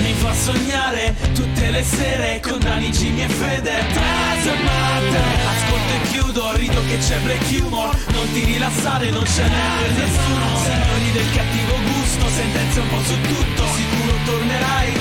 Mi 0.00 0.12
fa 0.14 0.34
sognare 0.34 1.14
tutte 1.34 1.70
le 1.70 1.82
sere 1.82 2.40
con 2.40 2.58
Dani, 2.58 2.90
Jimmy 2.90 3.22
e 3.22 3.28
Fede. 3.28 3.72
Matter 4.44 5.24
Ascolto 5.48 5.92
e 5.92 6.08
chiudo, 6.10 6.56
rido 6.56 6.80
che 6.86 6.98
c'è 6.98 7.18
black 7.20 7.48
humor. 7.60 7.96
Non 8.12 8.32
ti 8.32 8.44
rilassare, 8.44 9.10
non 9.10 9.24
ce 9.24 9.42
n'è 9.42 9.66
per 9.80 9.90
nessuno. 9.92 10.56
Signori 10.62 11.12
del 11.12 11.30
cattivo 11.32 11.76
gusto, 11.92 12.28
sentenze 12.28 12.80
un 12.80 12.88
po' 12.88 13.02
su 13.02 13.20
tutto. 13.20 13.64
Sicuro 13.74 14.16
tornerai 14.24 14.92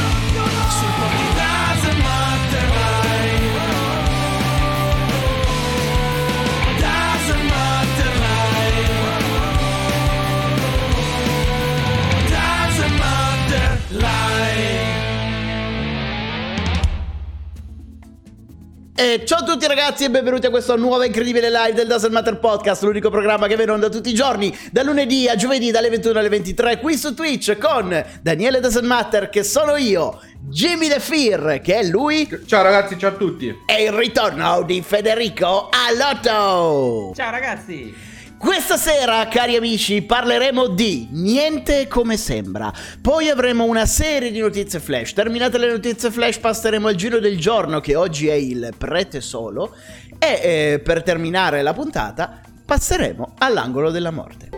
E 19.04 19.26
ciao 19.26 19.40
a 19.40 19.44
tutti 19.44 19.68
ragazzi 19.68 20.06
e 20.06 20.10
benvenuti 20.10 20.46
a 20.46 20.50
questa 20.50 20.78
nuova 20.78 21.06
incredibile 21.06 21.50
live 21.50 21.74
del 21.74 21.88
Doesn't 21.88 22.14
Matter 22.14 22.40
Podcast, 22.40 22.84
l'unico 22.84 23.10
programma 23.10 23.48
che 23.48 23.58
viene 23.58 23.72
onda 23.72 23.90
tutti 23.90 24.10
i 24.10 24.14
giorni, 24.14 24.58
da 24.72 24.82
lunedì 24.82 25.28
a 25.28 25.36
giovedì 25.36 25.72
dalle 25.72 25.90
21 25.90 26.20
alle 26.20 26.30
23 26.30 26.80
qui 26.80 26.96
su 26.96 27.14
Twitch 27.14 27.58
con 27.58 28.02
Daniele 28.22 28.62
Doesn't 28.62 28.86
Matter 28.86 29.28
che 29.28 29.44
sono 29.44 29.76
io, 29.76 30.22
Jimmy 30.40 30.88
The 30.88 31.02
Fear 31.02 31.60
che 31.60 31.80
è 31.80 31.84
lui 31.84 32.30
Ciao 32.46 32.64
ragazzi, 32.64 32.98
ciao 32.98 33.10
a 33.10 33.14
tutti. 33.16 33.54
e 33.66 33.84
il 33.84 33.92
ritorno 33.92 34.62
di 34.62 34.82
Federico 34.82 35.68
Alotto. 35.70 37.12
Ciao 37.14 37.30
ragazzi! 37.30 38.13
Questa 38.44 38.76
sera, 38.76 39.26
cari 39.30 39.56
amici, 39.56 40.02
parleremo 40.02 40.68
di 40.68 41.08
niente 41.12 41.88
come 41.88 42.18
sembra. 42.18 42.74
Poi 43.02 43.30
avremo 43.30 43.64
una 43.64 43.86
serie 43.86 44.32
di 44.32 44.40
notizie 44.40 44.82
flash. 44.82 45.14
Terminate 45.14 45.58
le 45.58 45.72
notizie 45.72 46.12
flash, 46.12 46.40
passeremo 46.40 46.90
al 46.90 46.96
giro 46.96 47.20
del 47.20 47.40
giorno, 47.40 47.80
che 47.80 47.96
oggi 47.96 48.28
è 48.28 48.34
il 48.34 48.74
prete 48.78 49.22
solo. 49.22 49.74
E 50.20 50.74
eh, 50.74 50.80
per 50.80 51.04
terminare 51.04 51.62
la 51.62 51.72
puntata, 51.72 52.42
passeremo 52.66 53.36
all'angolo 53.38 53.92
della 53.92 54.12
morte. 54.12 54.53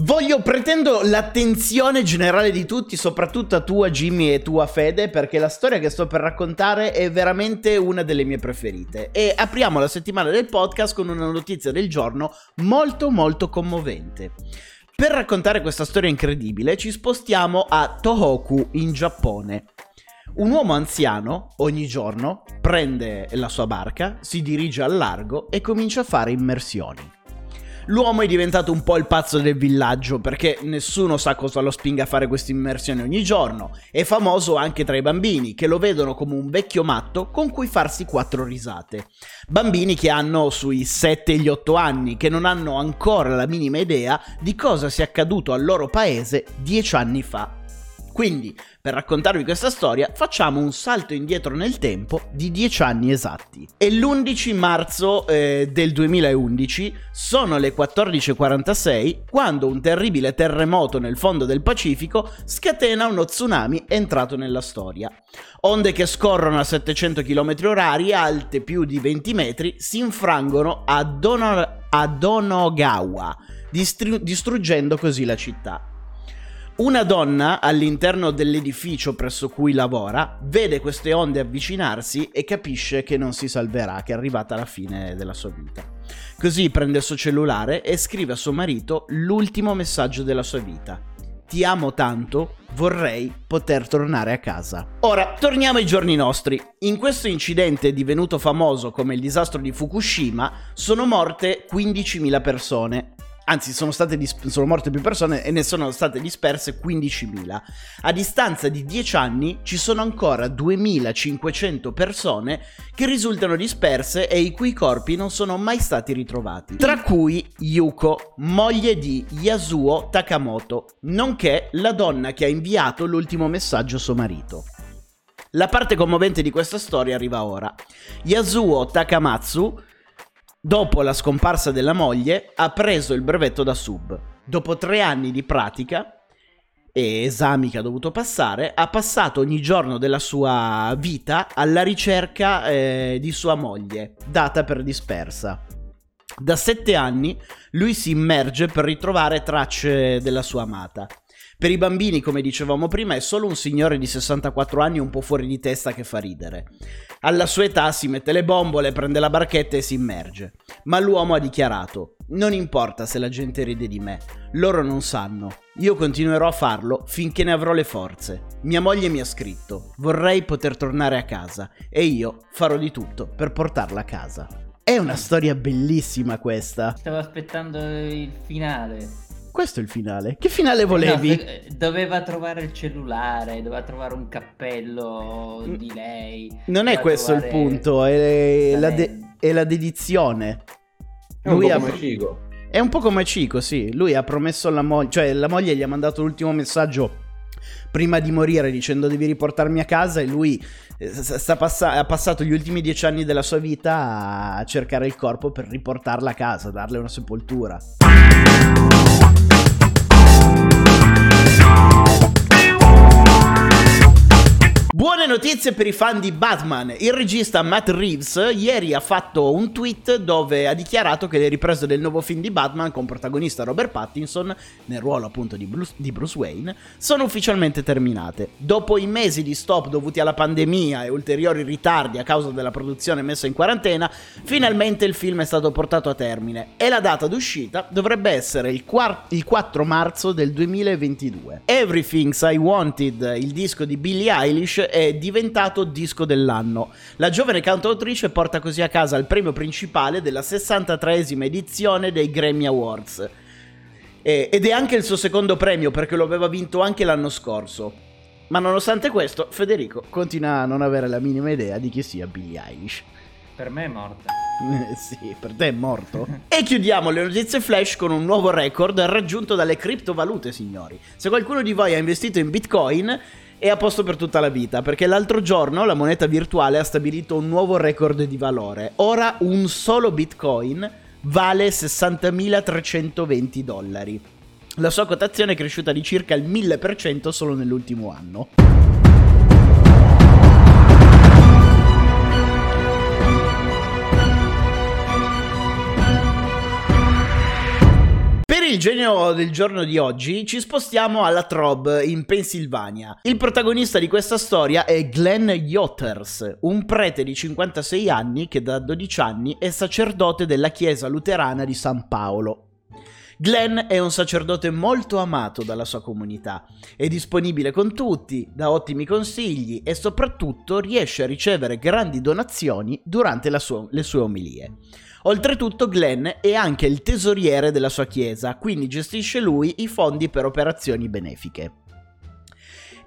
Voglio, 0.00 0.40
pretendo 0.42 1.00
l'attenzione 1.02 2.04
generale 2.04 2.52
di 2.52 2.64
tutti, 2.66 2.96
soprattutto 2.96 3.56
a 3.56 3.62
tua 3.62 3.90
Jimmy 3.90 4.32
e 4.32 4.42
tua 4.42 4.68
Fede, 4.68 5.08
perché 5.08 5.40
la 5.40 5.48
storia 5.48 5.80
che 5.80 5.90
sto 5.90 6.06
per 6.06 6.20
raccontare 6.20 6.92
è 6.92 7.10
veramente 7.10 7.76
una 7.76 8.04
delle 8.04 8.22
mie 8.22 8.38
preferite. 8.38 9.10
E 9.10 9.34
apriamo 9.36 9.80
la 9.80 9.88
settimana 9.88 10.30
del 10.30 10.46
podcast 10.46 10.94
con 10.94 11.08
una 11.08 11.28
notizia 11.28 11.72
del 11.72 11.88
giorno 11.88 12.32
molto 12.62 13.10
molto 13.10 13.48
commovente. 13.48 14.34
Per 14.94 15.10
raccontare 15.10 15.60
questa 15.60 15.84
storia 15.84 16.08
incredibile 16.08 16.76
ci 16.76 16.92
spostiamo 16.92 17.66
a 17.68 17.98
Tohoku 18.00 18.68
in 18.74 18.92
Giappone. 18.92 19.64
Un 20.34 20.52
uomo 20.52 20.74
anziano 20.74 21.54
ogni 21.56 21.88
giorno 21.88 22.44
prende 22.60 23.26
la 23.32 23.48
sua 23.48 23.66
barca, 23.66 24.18
si 24.20 24.42
dirige 24.42 24.80
al 24.80 24.96
largo 24.96 25.50
e 25.50 25.60
comincia 25.60 26.02
a 26.02 26.04
fare 26.04 26.30
immersioni. 26.30 27.16
L'uomo 27.88 28.20
è 28.20 28.26
diventato 28.26 28.70
un 28.70 28.82
po' 28.82 28.98
il 28.98 29.06
pazzo 29.06 29.38
del 29.38 29.56
villaggio 29.56 30.18
perché 30.18 30.58
nessuno 30.60 31.16
sa 31.16 31.34
cosa 31.34 31.60
lo 31.60 31.70
spinga 31.70 32.02
a 32.02 32.06
fare 32.06 32.26
queste 32.26 32.52
immersioni 32.52 33.00
ogni 33.00 33.24
giorno. 33.24 33.70
È 33.90 34.04
famoso 34.04 34.56
anche 34.56 34.84
tra 34.84 34.94
i 34.94 35.00
bambini 35.00 35.54
che 35.54 35.66
lo 35.66 35.78
vedono 35.78 36.14
come 36.14 36.34
un 36.34 36.50
vecchio 36.50 36.84
matto 36.84 37.30
con 37.30 37.50
cui 37.50 37.66
farsi 37.66 38.04
quattro 38.04 38.44
risate. 38.44 39.06
Bambini 39.48 39.94
che 39.94 40.10
hanno 40.10 40.50
sui 40.50 40.84
7 40.84 41.32
e 41.32 41.36
gli 41.38 41.48
8 41.48 41.76
anni, 41.76 42.18
che 42.18 42.28
non 42.28 42.44
hanno 42.44 42.76
ancora 42.76 43.34
la 43.34 43.46
minima 43.46 43.78
idea 43.78 44.20
di 44.38 44.54
cosa 44.54 44.90
sia 44.90 45.04
accaduto 45.04 45.54
al 45.54 45.64
loro 45.64 45.88
paese 45.88 46.44
dieci 46.60 46.94
anni 46.94 47.22
fa. 47.22 47.57
Quindi, 48.18 48.52
per 48.80 48.94
raccontarvi 48.94 49.44
questa 49.44 49.70
storia, 49.70 50.10
facciamo 50.12 50.58
un 50.58 50.72
salto 50.72 51.14
indietro 51.14 51.54
nel 51.54 51.78
tempo 51.78 52.22
di 52.32 52.50
10 52.50 52.82
anni 52.82 53.12
esatti. 53.12 53.64
È 53.76 53.88
l'11 53.88 54.56
marzo 54.56 55.24
eh, 55.28 55.68
del 55.70 55.92
2011, 55.92 56.92
sono 57.12 57.58
le 57.58 57.72
14.46, 57.76 59.20
quando 59.30 59.68
un 59.68 59.80
terribile 59.80 60.34
terremoto 60.34 60.98
nel 60.98 61.16
fondo 61.16 61.44
del 61.44 61.62
Pacifico 61.62 62.28
scatena 62.44 63.06
uno 63.06 63.24
tsunami 63.24 63.84
entrato 63.86 64.36
nella 64.36 64.62
storia. 64.62 65.08
Onde 65.60 65.92
che 65.92 66.06
scorrono 66.06 66.58
a 66.58 66.64
700 66.64 67.22
km 67.22 67.54
orari, 67.66 68.12
alte 68.12 68.62
più 68.62 68.84
di 68.84 68.98
20 68.98 69.32
metri, 69.32 69.76
si 69.78 69.98
infrangono 69.98 70.82
a, 70.84 71.04
Dono- 71.04 71.84
a 71.88 72.06
Donogawa, 72.08 73.36
distru- 73.70 74.18
distruggendo 74.20 74.96
così 74.96 75.24
la 75.24 75.36
città. 75.36 75.92
Una 76.78 77.02
donna 77.02 77.60
all'interno 77.60 78.30
dell'edificio 78.30 79.16
presso 79.16 79.48
cui 79.48 79.72
lavora 79.72 80.38
vede 80.42 80.78
queste 80.78 81.12
onde 81.12 81.40
avvicinarsi 81.40 82.30
e 82.30 82.44
capisce 82.44 83.02
che 83.02 83.16
non 83.16 83.32
si 83.32 83.48
salverà, 83.48 84.04
che 84.04 84.12
è 84.12 84.16
arrivata 84.16 84.54
alla 84.54 84.64
fine 84.64 85.16
della 85.16 85.34
sua 85.34 85.50
vita. 85.50 85.82
Così 86.38 86.70
prende 86.70 86.98
il 86.98 87.02
suo 87.02 87.16
cellulare 87.16 87.82
e 87.82 87.96
scrive 87.96 88.34
a 88.34 88.36
suo 88.36 88.52
marito 88.52 89.06
l'ultimo 89.08 89.74
messaggio 89.74 90.22
della 90.22 90.44
sua 90.44 90.60
vita. 90.60 91.02
Ti 91.48 91.64
amo 91.64 91.94
tanto, 91.94 92.58
vorrei 92.76 93.34
poter 93.44 93.88
tornare 93.88 94.32
a 94.32 94.38
casa. 94.38 94.86
Ora, 95.00 95.34
torniamo 95.36 95.78
ai 95.78 95.86
giorni 95.86 96.14
nostri. 96.14 96.62
In 96.80 96.96
questo 96.96 97.26
incidente 97.26 97.92
divenuto 97.92 98.38
famoso 98.38 98.92
come 98.92 99.14
il 99.14 99.20
disastro 99.20 99.60
di 99.60 99.72
Fukushima, 99.72 100.52
sono 100.74 101.06
morte 101.06 101.66
15.000 101.68 102.40
persone 102.40 103.14
anzi 103.48 103.72
sono, 103.72 103.92
dis- 104.16 104.46
sono 104.46 104.66
morte 104.66 104.90
più 104.90 105.00
persone 105.00 105.42
e 105.42 105.50
ne 105.50 105.62
sono 105.62 105.90
state 105.90 106.20
disperse 106.20 106.78
15.000. 106.84 107.62
A 108.02 108.12
distanza 108.12 108.68
di 108.68 108.84
10 108.84 109.16
anni 109.16 109.58
ci 109.62 109.76
sono 109.78 110.02
ancora 110.02 110.46
2.500 110.46 111.92
persone 111.92 112.60
che 112.94 113.06
risultano 113.06 113.56
disperse 113.56 114.28
e 114.28 114.40
i 114.40 114.50
cui 114.52 114.72
corpi 114.72 115.16
non 115.16 115.30
sono 115.30 115.56
mai 115.56 115.80
stati 115.80 116.12
ritrovati, 116.12 116.76
tra 116.76 117.00
cui 117.00 117.44
Yuko, 117.58 118.34
moglie 118.38 118.98
di 118.98 119.24
Yasuo 119.40 120.08
Takamoto, 120.10 120.96
nonché 121.02 121.70
la 121.72 121.92
donna 121.92 122.32
che 122.32 122.44
ha 122.44 122.48
inviato 122.48 123.06
l'ultimo 123.06 123.48
messaggio 123.48 123.96
a 123.96 124.00
suo 124.00 124.14
marito. 124.14 124.64
La 125.52 125.68
parte 125.68 125.96
commovente 125.96 126.42
di 126.42 126.50
questa 126.50 126.76
storia 126.76 127.14
arriva 127.14 127.42
ora. 127.42 127.74
Yasuo 128.24 128.84
Takamatsu 128.84 129.80
Dopo 130.60 131.02
la 131.02 131.12
scomparsa 131.12 131.70
della 131.70 131.92
moglie, 131.92 132.50
ha 132.56 132.70
preso 132.70 133.14
il 133.14 133.22
brevetto 133.22 133.62
da 133.62 133.74
sub. 133.74 134.20
Dopo 134.44 134.76
tre 134.76 135.00
anni 135.00 135.30
di 135.30 135.44
pratica 135.44 136.24
e 136.92 137.22
esami 137.22 137.70
che 137.70 137.78
ha 137.78 137.82
dovuto 137.82 138.10
passare, 138.10 138.72
ha 138.74 138.88
passato 138.88 139.38
ogni 139.38 139.62
giorno 139.62 139.98
della 139.98 140.18
sua 140.18 140.92
vita 140.98 141.46
alla 141.54 141.82
ricerca 141.82 142.68
eh, 142.68 143.18
di 143.20 143.30
sua 143.30 143.54
moglie, 143.54 144.16
data 144.26 144.64
per 144.64 144.82
dispersa. 144.82 145.64
Da 146.36 146.56
sette 146.56 146.96
anni 146.96 147.38
lui 147.72 147.94
si 147.94 148.10
immerge 148.10 148.66
per 148.66 148.84
ritrovare 148.84 149.44
tracce 149.44 150.20
della 150.20 150.42
sua 150.42 150.62
amata. 150.62 151.06
Per 151.60 151.72
i 151.72 151.76
bambini, 151.76 152.20
come 152.20 152.40
dicevamo 152.40 152.86
prima, 152.86 153.16
è 153.16 153.20
solo 153.20 153.48
un 153.48 153.56
signore 153.56 153.98
di 153.98 154.06
64 154.06 154.80
anni 154.80 155.00
un 155.00 155.10
po' 155.10 155.20
fuori 155.20 155.44
di 155.44 155.58
testa 155.58 155.92
che 155.92 156.04
fa 156.04 156.18
ridere. 156.18 156.66
Alla 157.22 157.46
sua 157.46 157.64
età 157.64 157.90
si 157.90 158.06
mette 158.06 158.30
le 158.30 158.44
bombole, 158.44 158.92
prende 158.92 159.18
la 159.18 159.28
barchetta 159.28 159.76
e 159.76 159.82
si 159.82 159.94
immerge. 159.94 160.52
Ma 160.84 161.00
l'uomo 161.00 161.34
ha 161.34 161.40
dichiarato: 161.40 162.14
Non 162.28 162.52
importa 162.52 163.06
se 163.06 163.18
la 163.18 163.28
gente 163.28 163.64
ride 163.64 163.88
di 163.88 163.98
me, 163.98 164.20
loro 164.52 164.84
non 164.84 165.02
sanno. 165.02 165.52
Io 165.78 165.96
continuerò 165.96 166.46
a 166.46 166.52
farlo 166.52 167.02
finché 167.06 167.42
ne 167.42 167.50
avrò 167.50 167.72
le 167.72 167.82
forze. 167.82 168.42
Mia 168.62 168.80
moglie 168.80 169.08
mi 169.08 169.18
ha 169.18 169.24
scritto: 169.24 169.94
Vorrei 169.96 170.44
poter 170.44 170.76
tornare 170.76 171.18
a 171.18 171.24
casa 171.24 171.72
e 171.90 172.04
io 172.04 172.36
farò 172.52 172.76
di 172.76 172.92
tutto 172.92 173.26
per 173.26 173.50
portarla 173.50 174.02
a 174.02 174.04
casa. 174.04 174.46
È 174.84 174.96
una 174.96 175.16
storia 175.16 175.56
bellissima 175.56 176.38
questa. 176.38 176.94
Stavo 176.96 177.16
aspettando 177.16 177.78
il 177.78 178.30
finale. 178.46 179.26
Questo 179.58 179.80
è 179.80 179.82
il 179.82 179.88
finale. 179.88 180.36
Che 180.38 180.48
finale 180.48 180.84
volevi? 180.84 181.30
No, 181.30 181.34
se- 181.36 181.62
doveva 181.76 182.22
trovare 182.22 182.62
il 182.62 182.72
cellulare, 182.72 183.56
doveva 183.60 183.82
trovare 183.82 184.14
un 184.14 184.28
cappello 184.28 185.64
di 185.76 185.92
lei. 185.92 186.48
Non 186.66 186.86
è 186.86 187.00
questo 187.00 187.32
il 187.32 187.44
punto, 187.48 188.04
è 188.04 188.76
la, 188.78 188.90
de- 188.90 189.18
è 189.40 189.50
la 189.50 189.64
dedizione. 189.64 190.62
È 191.42 191.48
un 191.48 191.56
Lui 191.58 191.66
po' 191.66 191.74
ha- 191.74 191.78
come 191.80 191.96
Cico. 191.96 192.38
È 192.70 192.78
un 192.78 192.88
po' 192.88 193.00
come 193.00 193.24
Cico, 193.24 193.60
sì. 193.60 193.92
Lui 193.92 194.14
ha 194.14 194.22
promesso 194.22 194.68
alla 194.68 194.82
moglie, 194.82 195.10
cioè 195.10 195.32
la 195.32 195.48
moglie 195.48 195.74
gli 195.74 195.82
ha 195.82 195.88
mandato 195.88 196.22
l'ultimo 196.22 196.52
messaggio 196.52 197.10
prima 197.90 198.18
di 198.20 198.30
morire 198.30 198.70
dicendo 198.70 199.08
devi 199.08 199.26
riportarmi 199.26 199.80
a 199.80 199.84
casa 199.84 200.20
e 200.20 200.26
lui 200.26 200.62
eh, 200.98 201.08
s- 201.08 201.34
sta 201.36 201.56
passa- 201.56 201.92
ha 201.92 202.04
passato 202.04 202.44
gli 202.44 202.52
ultimi 202.52 202.80
dieci 202.80 203.06
anni 203.06 203.24
della 203.24 203.42
sua 203.42 203.58
vita 203.58 204.54
a 204.54 204.64
cercare 204.64 205.06
il 205.06 205.16
corpo 205.16 205.50
per 205.50 205.66
riportarla 205.68 206.30
a 206.30 206.34
casa, 206.34 206.70
darle 206.70 206.98
una 206.98 207.08
sepoltura. 207.08 207.78
Buone 214.98 215.26
notizie 215.26 215.74
per 215.74 215.86
i 215.86 215.92
fan 215.92 216.18
di 216.18 216.32
Batman. 216.32 216.92
Il 216.98 217.12
regista 217.12 217.62
Matt 217.62 217.90
Reeves 217.90 218.50
ieri 218.52 218.94
ha 218.94 218.98
fatto 218.98 219.52
un 219.52 219.70
tweet 219.70 220.16
dove 220.16 220.66
ha 220.66 220.74
dichiarato 220.74 221.28
che 221.28 221.38
le 221.38 221.46
riprese 221.46 221.86
del 221.86 222.00
nuovo 222.00 222.20
film 222.20 222.40
di 222.40 222.50
Batman 222.50 222.90
con 222.90 223.06
protagonista 223.06 223.62
Robert 223.62 223.92
Pattinson, 223.92 224.52
nel 224.86 224.98
ruolo 224.98 225.26
appunto 225.26 225.56
di 225.56 225.66
Bruce, 225.66 225.92
di 225.94 226.10
Bruce 226.10 226.36
Wayne, 226.36 226.74
sono 226.96 227.22
ufficialmente 227.22 227.84
terminate. 227.84 228.48
Dopo 228.56 228.98
i 228.98 229.06
mesi 229.06 229.44
di 229.44 229.54
stop 229.54 229.86
dovuti 229.86 230.18
alla 230.18 230.34
pandemia 230.34 231.04
e 231.04 231.10
ulteriori 231.10 231.62
ritardi 231.62 232.18
a 232.18 232.24
causa 232.24 232.50
della 232.50 232.72
produzione 232.72 233.22
messa 233.22 233.46
in 233.46 233.52
quarantena, 233.52 234.10
finalmente 234.10 235.04
il 235.04 235.14
film 235.14 235.42
è 235.42 235.44
stato 235.44 235.70
portato 235.70 236.08
a 236.08 236.14
termine 236.16 236.70
e 236.76 236.88
la 236.88 236.98
data 236.98 237.28
d'uscita 237.28 237.86
dovrebbe 237.88 238.30
essere 238.30 238.72
il, 238.72 238.84
quar- 238.84 239.26
il 239.28 239.44
4 239.44 239.84
marzo 239.84 240.32
del 240.32 240.50
2022. 240.50 241.62
Everything's 241.66 242.40
I 242.40 242.56
Wanted, 242.56 243.36
il 243.36 243.52
disco 243.52 243.84
di 243.84 243.96
Billie 243.96 244.32
Eilish, 244.32 244.86
è 244.88 245.14
diventato 245.14 245.84
disco 245.84 246.24
dell'anno. 246.24 246.92
La 247.16 247.30
giovane 247.30 247.60
cantautrice 247.60 248.30
porta 248.30 248.60
così 248.60 248.82
a 248.82 248.88
casa 248.88 249.16
il 249.16 249.26
premio 249.26 249.52
principale 249.52 250.22
della 250.22 250.40
63esima 250.40 251.44
edizione 251.44 252.12
dei 252.12 252.30
Grammy 252.30 252.66
Awards. 252.66 253.28
E- 254.22 254.48
ed 254.50 254.66
è 254.66 254.70
anche 254.70 254.96
il 254.96 255.04
suo 255.04 255.16
secondo 255.16 255.56
premio 255.56 255.90
perché 255.90 256.16
lo 256.16 256.24
aveva 256.24 256.48
vinto 256.48 256.80
anche 256.80 257.04
l'anno 257.04 257.28
scorso. 257.28 258.06
Ma 258.48 258.58
nonostante 258.58 259.10
questo, 259.10 259.48
Federico 259.50 260.04
continua 260.08 260.60
a 260.60 260.66
non 260.66 260.80
avere 260.80 261.06
la 261.06 261.18
minima 261.18 261.50
idea 261.50 261.78
di 261.78 261.90
chi 261.90 262.02
sia 262.02 262.26
Billie 262.26 262.62
Eilish. 262.66 263.02
Per 263.54 263.70
me 263.70 263.84
è 263.84 263.88
morta. 263.88 264.32
Eh, 264.60 264.94
sì, 264.96 265.36
per 265.38 265.52
te 265.52 265.68
è 265.68 265.72
morto. 265.72 266.26
e 266.48 266.62
chiudiamo 266.62 267.10
le 267.10 267.24
notizie 267.24 267.60
flash 267.60 267.96
con 267.96 268.10
un 268.10 268.24
nuovo 268.24 268.50
record 268.50 268.98
raggiunto 269.00 269.54
dalle 269.54 269.76
criptovalute, 269.76 270.52
signori. 270.52 270.98
Se 271.16 271.28
qualcuno 271.28 271.60
di 271.62 271.72
voi 271.72 271.94
ha 271.94 271.98
investito 271.98 272.38
in 272.38 272.50
Bitcoin, 272.50 273.20
è 273.58 273.68
a 273.68 273.76
posto 273.76 274.04
per 274.04 274.16
tutta 274.16 274.38
la 274.38 274.50
vita, 274.50 274.82
perché 274.82 275.06
l'altro 275.06 275.42
giorno 275.42 275.84
la 275.84 275.94
moneta 275.94 276.26
virtuale 276.26 276.78
ha 276.78 276.84
stabilito 276.84 277.36
un 277.36 277.48
nuovo 277.48 277.76
record 277.76 278.22
di 278.22 278.36
valore. 278.36 278.92
Ora 278.96 279.36
un 279.40 279.68
solo 279.68 280.12
Bitcoin 280.12 280.88
vale 281.22 281.68
60.320 281.68 283.60
dollari. 283.60 284.20
La 284.76 284.90
sua 284.90 285.06
quotazione 285.06 285.52
è 285.52 285.56
cresciuta 285.56 285.90
di 285.90 286.02
circa 286.04 286.34
il 286.34 286.44
1000% 286.48 287.30
solo 287.30 287.54
nell'ultimo 287.54 288.14
anno. 288.16 288.48
Il 298.78 298.84
genio 298.84 299.32
del 299.32 299.50
giorno 299.50 299.82
di 299.82 299.98
oggi 299.98 300.46
ci 300.46 300.60
spostiamo 300.60 301.24
alla 301.24 301.42
Trob 301.42 302.00
in 302.04 302.24
Pennsylvania. 302.24 303.18
Il 303.22 303.36
protagonista 303.36 303.98
di 303.98 304.06
questa 304.06 304.38
storia 304.38 304.84
è 304.84 305.08
Glenn 305.08 305.50
Yotters, 305.50 306.58
un 306.60 306.84
prete 306.84 307.24
di 307.24 307.34
56 307.34 308.08
anni 308.08 308.46
che 308.46 308.62
da 308.62 308.78
12 308.78 309.20
anni 309.20 309.56
è 309.58 309.70
sacerdote 309.70 310.46
della 310.46 310.70
chiesa 310.70 311.08
luterana 311.08 311.64
di 311.64 311.74
San 311.74 312.06
Paolo. 312.06 312.66
Glenn 313.36 313.78
è 313.78 313.98
un 313.98 314.12
sacerdote 314.12 314.70
molto 314.70 315.18
amato 315.18 315.64
dalla 315.64 315.84
sua 315.84 316.00
comunità, 316.00 316.64
è 316.94 317.08
disponibile 317.08 317.72
con 317.72 317.92
tutti, 317.92 318.48
dà 318.54 318.70
ottimi 318.70 319.04
consigli 319.04 319.82
e 319.84 319.96
soprattutto 319.96 320.78
riesce 320.78 321.24
a 321.24 321.26
ricevere 321.26 321.78
grandi 321.78 322.20
donazioni 322.20 323.00
durante 323.04 323.50
sua, 323.58 323.88
le 323.90 324.02
sue 324.04 324.20
omilie. 324.20 324.72
Oltretutto 325.22 325.88
Glenn 325.88 326.26
è 326.40 326.54
anche 326.54 326.86
il 326.86 327.02
tesoriere 327.02 327.70
della 327.70 327.88
sua 327.88 328.06
chiesa, 328.06 328.56
quindi 328.56 328.86
gestisce 328.86 329.40
lui 329.40 329.74
i 329.78 329.88
fondi 329.88 330.28
per 330.28 330.44
operazioni 330.44 331.08
benefiche. 331.08 331.72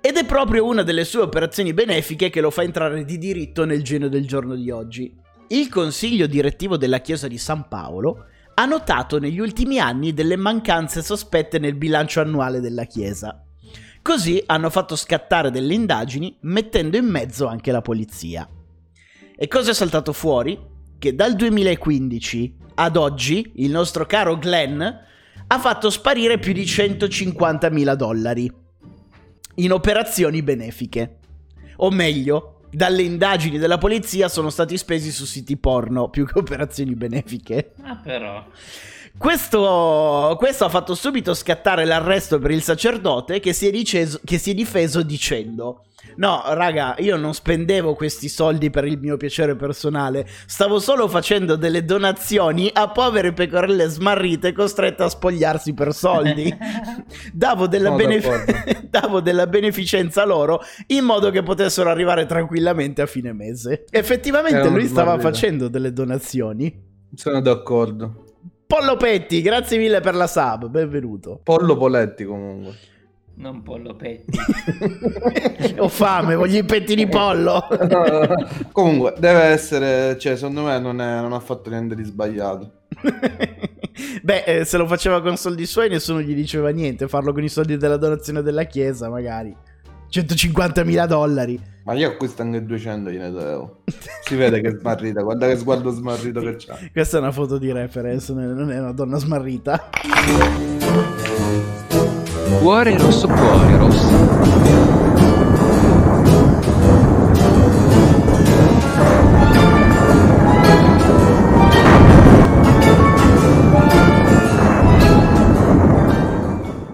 Ed 0.01 0.17
è 0.17 0.25
proprio 0.25 0.65
una 0.65 0.83
delle 0.83 1.05
sue 1.05 1.21
operazioni 1.21 1.73
benefiche 1.73 2.29
che 2.29 2.41
lo 2.41 2.49
fa 2.49 2.63
entrare 2.63 3.05
di 3.05 3.17
diritto 3.17 3.65
nel 3.65 3.83
genio 3.83 4.09
del 4.09 4.27
giorno 4.27 4.55
di 4.55 4.71
oggi. 4.71 5.15
Il 5.49 5.69
consiglio 5.69 6.27
direttivo 6.27 6.75
della 6.75 6.99
chiesa 6.99 7.27
di 7.27 7.37
San 7.37 7.67
Paolo 7.67 8.25
ha 8.55 8.65
notato 8.65 9.19
negli 9.19 9.39
ultimi 9.39 9.79
anni 9.79 10.13
delle 10.13 10.35
mancanze 10.35 11.01
sospette 11.01 11.59
nel 11.59 11.75
bilancio 11.75 12.19
annuale 12.19 12.59
della 12.59 12.85
chiesa. 12.85 13.45
Così 14.01 14.41
hanno 14.47 14.69
fatto 14.69 14.95
scattare 14.95 15.51
delle 15.51 15.75
indagini 15.75 16.35
mettendo 16.41 16.97
in 16.97 17.05
mezzo 17.05 17.45
anche 17.45 17.71
la 17.71 17.81
polizia. 17.81 18.49
E 19.35 19.47
cosa 19.47 19.71
è 19.71 19.73
saltato 19.73 20.13
fuori? 20.13 20.70
Che 21.01 21.15
dal 21.15 21.33
2015 21.33 22.57
ad 22.75 22.95
oggi 22.95 23.53
il 23.55 23.71
nostro 23.71 24.05
caro 24.05 24.37
Glenn 24.37 24.79
ha 24.79 25.59
fatto 25.59 25.89
sparire 25.89 26.37
più 26.37 26.53
di 26.53 26.61
150.000 26.61 27.93
dollari 27.95 28.51
in 29.55 29.71
operazioni 29.71 30.43
benefiche. 30.43 31.17
O 31.77 31.89
meglio, 31.89 32.59
dalle 32.69 33.01
indagini 33.01 33.57
della 33.57 33.79
polizia 33.79 34.29
sono 34.29 34.51
stati 34.51 34.77
spesi 34.77 35.09
su 35.09 35.25
siti 35.25 35.57
porno 35.57 36.09
più 36.09 36.27
che 36.27 36.37
operazioni 36.37 36.93
benefiche. 36.93 37.73
Ah, 37.81 37.95
però. 37.95 38.45
Questo, 39.17 40.35
questo, 40.37 40.65
ha 40.65 40.69
fatto 40.69 40.95
subito 40.95 41.33
scattare 41.33 41.85
l'arresto 41.85 42.39
per 42.39 42.51
il 42.51 42.63
sacerdote 42.63 43.39
che 43.39 43.53
si, 43.53 43.67
è 43.67 43.71
diceso, 43.71 44.19
che 44.23 44.37
si 44.37 44.51
è 44.51 44.53
difeso 44.53 45.03
dicendo: 45.03 45.83
No, 46.15 46.41
raga, 46.47 46.95
io 46.99 47.15
non 47.15 47.33
spendevo 47.33 47.93
questi 47.93 48.27
soldi 48.27 48.69
per 48.69 48.85
il 48.85 48.99
mio 48.99 49.17
piacere 49.17 49.55
personale, 49.55 50.27
stavo 50.45 50.79
solo 50.79 51.07
facendo 51.07 51.55
delle 51.55 51.85
donazioni 51.85 52.69
a 52.73 52.89
povere 52.89 53.33
pecorelle 53.33 53.87
smarrite 53.87 54.51
costrette 54.53 55.03
a 55.03 55.09
spogliarsi 55.09 55.73
per 55.73 55.93
soldi. 55.93 56.53
Davo 57.33 57.67
della, 57.67 57.91
benef- 57.91 58.83
davo 58.89 59.21
della 59.21 59.47
beneficenza 59.47 60.25
loro 60.25 60.61
in 60.87 61.03
modo 61.03 61.29
che 61.29 61.43
potessero 61.43 61.89
arrivare 61.89 62.25
tranquillamente 62.25 63.01
a 63.01 63.05
fine 63.05 63.33
mese. 63.33 63.85
Effettivamente 63.89 64.67
lui 64.69 64.87
stava 64.87 65.17
facendo 65.19 65.67
delle 65.67 65.93
donazioni. 65.93 66.89
Sono 67.13 67.41
d'accordo. 67.41 68.30
Pollo 68.71 68.95
Petti, 68.95 69.41
grazie 69.41 69.77
mille 69.77 69.99
per 69.99 70.15
la 70.15 70.27
sub, 70.27 70.67
benvenuto. 70.67 71.41
Pollo 71.43 71.75
Poletti 71.75 72.23
comunque. 72.23 72.73
Non 73.33 73.63
pollo 73.63 73.97
petti. 73.97 74.37
Ho 75.77 75.89
fame, 75.89 76.35
voglio 76.35 76.59
i 76.59 76.63
petti 76.63 76.95
di 76.95 77.05
pollo. 77.05 77.67
comunque, 78.71 79.15
deve 79.17 79.41
essere, 79.41 80.17
cioè, 80.17 80.37
secondo 80.37 80.61
me 80.61 80.79
non, 80.79 81.01
è, 81.01 81.19
non 81.19 81.33
ha 81.33 81.39
fatto 81.41 81.69
niente 81.69 81.95
di 81.95 82.03
sbagliato. 82.05 82.71
Beh, 84.23 84.43
eh, 84.45 84.63
se 84.63 84.77
lo 84.77 84.87
faceva 84.87 85.21
con 85.21 85.35
soldi 85.35 85.65
suoi 85.65 85.89
nessuno 85.89 86.21
gli 86.21 86.33
diceva 86.33 86.69
niente, 86.69 87.09
farlo 87.09 87.33
con 87.33 87.43
i 87.43 87.49
soldi 87.49 87.75
della 87.75 87.97
donazione 87.97 88.41
della 88.41 88.63
chiesa 88.63 89.09
magari. 89.09 89.53
150.000 90.11 91.07
dollari. 91.07 91.59
Ma 91.83 91.93
io 91.93 92.09
acquisto 92.09 92.41
anche 92.41 92.63
200 92.63 93.09
gliene 93.09 93.31
devo. 93.31 93.83
Si 94.23 94.35
vede 94.35 94.61
che 94.61 94.67
è 94.67 94.77
smarrita, 94.77 95.21
guarda 95.21 95.47
che 95.47 95.57
sguardo 95.57 95.89
smarrito 95.89 96.41
che 96.41 96.57
c'ha. 96.57 96.77
Questa 96.91 97.17
è 97.17 97.19
una 97.19 97.31
foto 97.31 97.57
di 97.57 97.71
reference, 97.71 98.31
non 98.33 98.71
è 98.71 98.79
una 98.79 98.91
donna 98.91 99.17
smarrita. 99.17 99.89
Cuore 102.59 102.97
rosso, 102.97 103.27
cuore 103.27 103.77
rosso. 103.77 104.09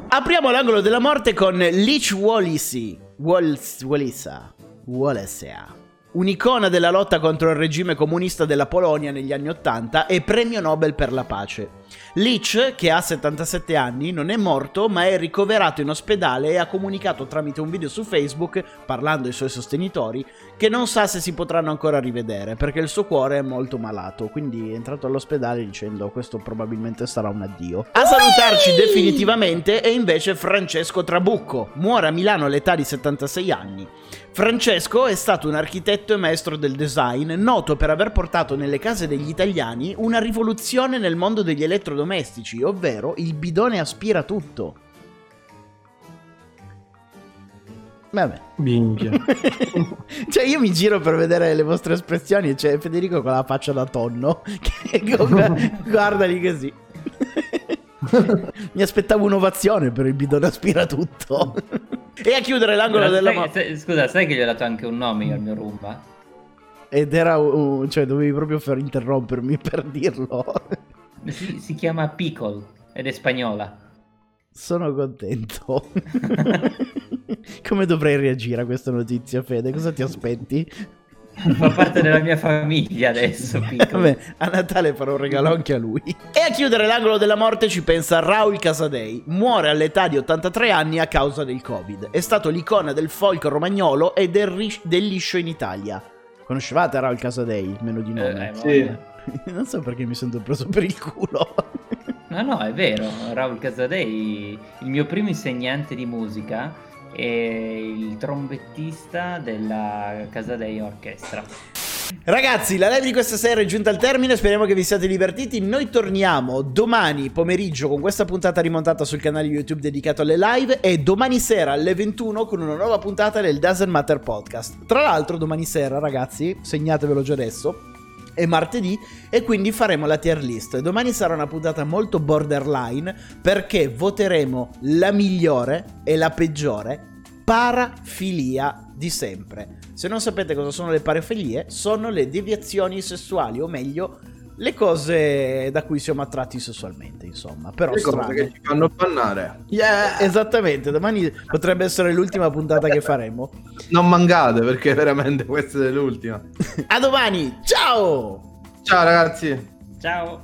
Apriamo 0.09 0.49
l'angolo 0.49 0.81
della 0.81 0.99
morte 0.99 1.33
con 1.33 1.57
Leech 1.57 2.15
Wallisi. 2.17 3.05
Wallisa. 3.19 4.53
Wallisia. 4.85 5.73
Un'icona 6.11 6.69
della 6.69 6.91
lotta 6.91 7.19
contro 7.19 7.49
il 7.49 7.55
regime 7.55 7.95
comunista 7.95 8.45
della 8.45 8.67
Polonia 8.67 9.11
negli 9.11 9.33
anni 9.33 9.49
Ottanta 9.49 10.05
e 10.05 10.21
premio 10.21 10.61
Nobel 10.61 10.93
per 10.93 11.11
la 11.11 11.23
pace. 11.23 11.69
Leach, 12.13 12.73
che 12.75 12.91
ha 12.91 13.01
77 13.01 13.75
anni, 13.75 14.11
non 14.11 14.29
è 14.29 14.37
morto 14.37 14.87
ma 14.89 15.05
è 15.05 15.17
ricoverato 15.17 15.81
in 15.81 15.89
ospedale 15.89 16.49
e 16.49 16.57
ha 16.57 16.67
comunicato 16.67 17.27
tramite 17.27 17.61
un 17.61 17.69
video 17.69 17.89
su 17.89 18.03
Facebook, 18.03 18.63
parlando 18.85 19.27
ai 19.27 19.33
suoi 19.33 19.49
sostenitori, 19.49 20.25
che 20.57 20.69
non 20.69 20.87
sa 20.87 21.07
se 21.07 21.19
si 21.19 21.33
potranno 21.33 21.69
ancora 21.69 21.99
rivedere 21.99 22.55
perché 22.55 22.79
il 22.79 22.89
suo 22.89 23.05
cuore 23.05 23.37
è 23.37 23.41
molto 23.41 23.77
malato, 23.77 24.27
quindi 24.27 24.71
è 24.71 24.75
entrato 24.75 25.07
all'ospedale 25.07 25.63
dicendo 25.63 26.09
questo 26.09 26.37
probabilmente 26.37 27.05
sarà 27.07 27.29
un 27.29 27.41
addio. 27.41 27.85
A 27.91 28.05
salutarci 28.05 28.75
definitivamente 28.75 29.81
è 29.81 29.89
invece 29.89 30.35
Francesco 30.35 31.03
Trabucco, 31.03 31.69
muore 31.73 32.07
a 32.07 32.11
Milano 32.11 32.45
all'età 32.45 32.75
di 32.75 32.83
76 32.83 33.51
anni. 33.51 33.87
Francesco 34.37 35.07
è 35.07 35.15
stato 35.15 35.47
un 35.47 35.55
architetto 35.55 36.13
e 36.13 36.17
maestro 36.17 36.57
del 36.57 36.73
design, 36.73 37.33
noto 37.33 37.75
per 37.75 37.89
aver 37.89 38.11
portato 38.11 38.55
nelle 38.55 38.77
case 38.77 39.07
degli 39.07 39.29
italiani 39.29 39.95
una 39.97 40.19
rivoluzione 40.19 40.99
nel 40.99 41.15
mondo 41.15 41.41
degli 41.41 41.63
elettrodomestici, 41.77 42.61
ovvero 42.61 43.13
il 43.17 43.33
bidone 43.33 43.79
aspira 43.79 44.23
tutto. 44.23 44.75
Vabbè. 48.09 48.39
Minchia. 48.55 49.11
cioè, 50.29 50.43
io 50.45 50.59
mi 50.59 50.71
giro 50.71 50.99
per 50.99 51.15
vedere 51.15 51.53
le 51.53 51.63
vostre 51.63 51.93
espressioni 51.93 52.49
e 52.49 52.55
c'è 52.55 52.77
Federico 52.79 53.21
con 53.21 53.31
la 53.31 53.43
faccia 53.43 53.71
da 53.73 53.85
tonno. 53.85 54.41
Che 54.87 54.99
guardali 55.85 56.41
così. 56.41 56.73
mi 58.71 58.81
aspettavo 58.81 59.25
un'ovazione 59.25 59.91
per 59.91 60.05
il 60.05 60.13
bidone 60.13 60.47
aspira 60.47 60.85
tutto. 60.85 61.55
E 62.15 62.33
a 62.33 62.39
chiudere 62.39 62.75
l'angolo 62.75 63.05
Scusa, 63.05 63.15
della 63.15 63.49
sai- 63.51 63.77
scusa, 63.77 64.07
sai 64.07 64.25
che 64.25 64.33
gli 64.33 64.41
ho 64.41 64.45
dato 64.45 64.63
anche 64.63 64.85
un 64.85 64.97
nome 64.97 65.31
al 65.33 65.39
mio 65.39 65.53
Roomba? 65.53 66.01
Ed 66.89 67.13
era 67.13 67.37
un... 67.37 67.89
cioè 67.89 68.05
dovevi 68.05 68.31
proprio 68.31 68.59
far 68.59 68.77
interrompermi 68.77 69.57
per 69.57 69.83
dirlo. 69.83 70.45
Si, 71.27 71.59
si 71.59 71.75
chiama 71.75 72.07
Pickle 72.09 72.61
ed 72.93 73.07
è 73.07 73.11
spagnola. 73.11 73.77
Sono 74.51 74.93
contento. 74.93 75.89
Come 77.67 77.85
dovrei 77.85 78.15
reagire 78.15 78.61
a 78.61 78.65
questa 78.65 78.91
notizia, 78.91 79.43
Fede? 79.43 79.71
Cosa 79.71 79.91
ti 79.91 80.01
aspetti? 80.01 80.67
Fa 81.37 81.69
parte 81.69 82.01
della 82.01 82.17
mia 82.19 82.35
famiglia 82.35 83.09
adesso. 83.09 83.59
Vabbè, 83.61 84.17
a 84.37 84.47
Natale 84.47 84.95
farò 84.95 85.11
un 85.11 85.17
regalo 85.19 85.53
anche 85.53 85.75
a 85.75 85.77
lui. 85.77 86.01
E 86.33 86.39
a 86.39 86.51
chiudere 86.51 86.87
l'angolo 86.87 87.19
della 87.19 87.35
morte 87.35 87.69
ci 87.69 87.83
pensa 87.83 88.19
Raul 88.19 88.57
Casadei. 88.57 89.21
Muore 89.27 89.69
all'età 89.69 90.07
di 90.07 90.17
83 90.17 90.71
anni 90.71 90.97
a 90.99 91.05
causa 91.05 91.43
del 91.43 91.61
Covid. 91.61 92.09
È 92.09 92.19
stato 92.19 92.49
l'icona 92.49 92.93
del 92.93 93.09
folk 93.09 93.43
romagnolo 93.45 94.15
e 94.15 94.29
del, 94.29 94.47
ris- 94.47 94.81
del 94.83 95.05
liscio 95.05 95.37
in 95.37 95.47
Italia. 95.47 96.01
Conoscevate 96.43 96.99
Raul 96.99 97.19
Casadei? 97.19 97.77
Meno 97.81 98.01
di 98.01 98.13
nome. 98.13 98.49
Eh, 98.49 98.55
Sì. 98.55 99.15
non 99.53 99.65
so 99.65 99.81
perché 99.81 100.05
mi 100.05 100.15
sento 100.15 100.39
preso 100.39 100.67
per 100.67 100.83
il 100.83 100.99
culo. 100.99 101.55
No, 102.29 102.41
no, 102.43 102.59
è 102.59 102.73
vero. 102.73 103.09
Raul 103.31 103.57
Casadei, 103.57 104.59
il 104.79 104.87
mio 104.87 105.05
primo 105.05 105.29
insegnante 105.29 105.95
di 105.95 106.05
musica, 106.05 106.71
è 107.11 107.21
il 107.21 108.17
trombettista 108.17 109.39
della 109.39 110.27
Casadei 110.29 110.79
Orchestra. 110.81 111.43
Ragazzi, 112.23 112.77
la 112.77 112.89
live 112.89 113.05
di 113.05 113.11
questa 113.11 113.37
sera 113.37 113.61
è 113.61 113.65
giunta 113.65 113.89
al 113.89 113.97
termine, 113.97 114.35
speriamo 114.35 114.65
che 114.65 114.73
vi 114.73 114.83
siate 114.83 115.07
divertiti. 115.07 115.59
Noi 115.61 115.89
torniamo 115.89 116.61
domani 116.61 117.29
pomeriggio 117.29 117.87
con 117.87 118.01
questa 118.01 118.25
puntata 118.25 118.61
rimontata 118.61 119.03
sul 119.03 119.19
canale 119.19 119.47
YouTube 119.47 119.81
dedicato 119.81 120.21
alle 120.21 120.37
live 120.37 120.79
e 120.79 120.99
domani 120.99 121.39
sera 121.39 121.71
alle 121.71 121.95
21 121.95 122.45
con 122.45 122.61
una 122.61 122.75
nuova 122.75 122.99
puntata 122.99 123.41
del 123.41 123.59
Doesn't 123.59 123.89
Matter 123.89 124.19
Podcast. 124.19 124.85
Tra 124.85 125.01
l'altro 125.01 125.37
domani 125.37 125.65
sera, 125.65 125.99
ragazzi, 125.99 126.57
segnatevelo 126.61 127.21
già 127.21 127.33
adesso, 127.33 127.95
è 128.37 128.45
martedì 128.45 128.97
e 129.31 129.41
quindi 129.41 129.71
faremo 129.71 130.05
la 130.05 130.17
tier 130.17 130.43
list. 130.43 130.77
Domani 130.77 131.11
sarà 131.11 131.33
una 131.33 131.47
puntata 131.47 131.83
molto 131.83 132.19
borderline 132.19 133.15
perché 133.41 133.89
voteremo 133.89 134.69
la 134.81 135.11
migliore 135.11 136.01
e 136.03 136.15
la 136.15 136.29
peggiore 136.29 137.15
parafilia 137.43 138.85
di 138.93 139.09
sempre. 139.09 139.79
Se 139.93 140.07
non 140.07 140.21
sapete 140.21 140.53
cosa 140.53 140.69
sono 140.69 140.91
le 140.91 140.99
parafilie, 140.99 141.65
sono 141.69 142.09
le 142.09 142.29
deviazioni 142.29 143.01
sessuali, 143.01 143.59
o 143.59 143.67
meglio, 143.67 144.19
le 144.59 144.73
cose 144.73 145.69
da 145.71 145.83
cui 145.83 145.99
siamo 145.99 146.21
attratti 146.21 146.59
sessualmente, 146.59 147.25
insomma. 147.25 147.71
Però 147.71 147.93
Le 147.93 148.01
cose 148.01 148.17
strane. 148.17 148.33
che 148.33 148.51
ci 148.53 148.59
fanno 148.63 148.89
bannare. 148.89 149.63
Yeah! 149.67 150.19
Esattamente, 150.19 150.91
domani 150.91 151.31
potrebbe 151.45 151.85
essere 151.85 152.11
l'ultima 152.13 152.49
puntata 152.49 152.87
che 152.87 153.01
faremo. 153.01 153.49
Non 153.89 154.07
mancate 154.09 154.61
perché 154.61 154.93
veramente 154.93 155.45
questa 155.45 155.85
è 155.85 155.89
l'ultima. 155.91 156.41
A 156.87 156.99
domani, 156.99 157.59
ciao! 157.63 158.61
Ciao 158.83 159.03
ragazzi. 159.03 159.75
Ciao! 159.99 160.41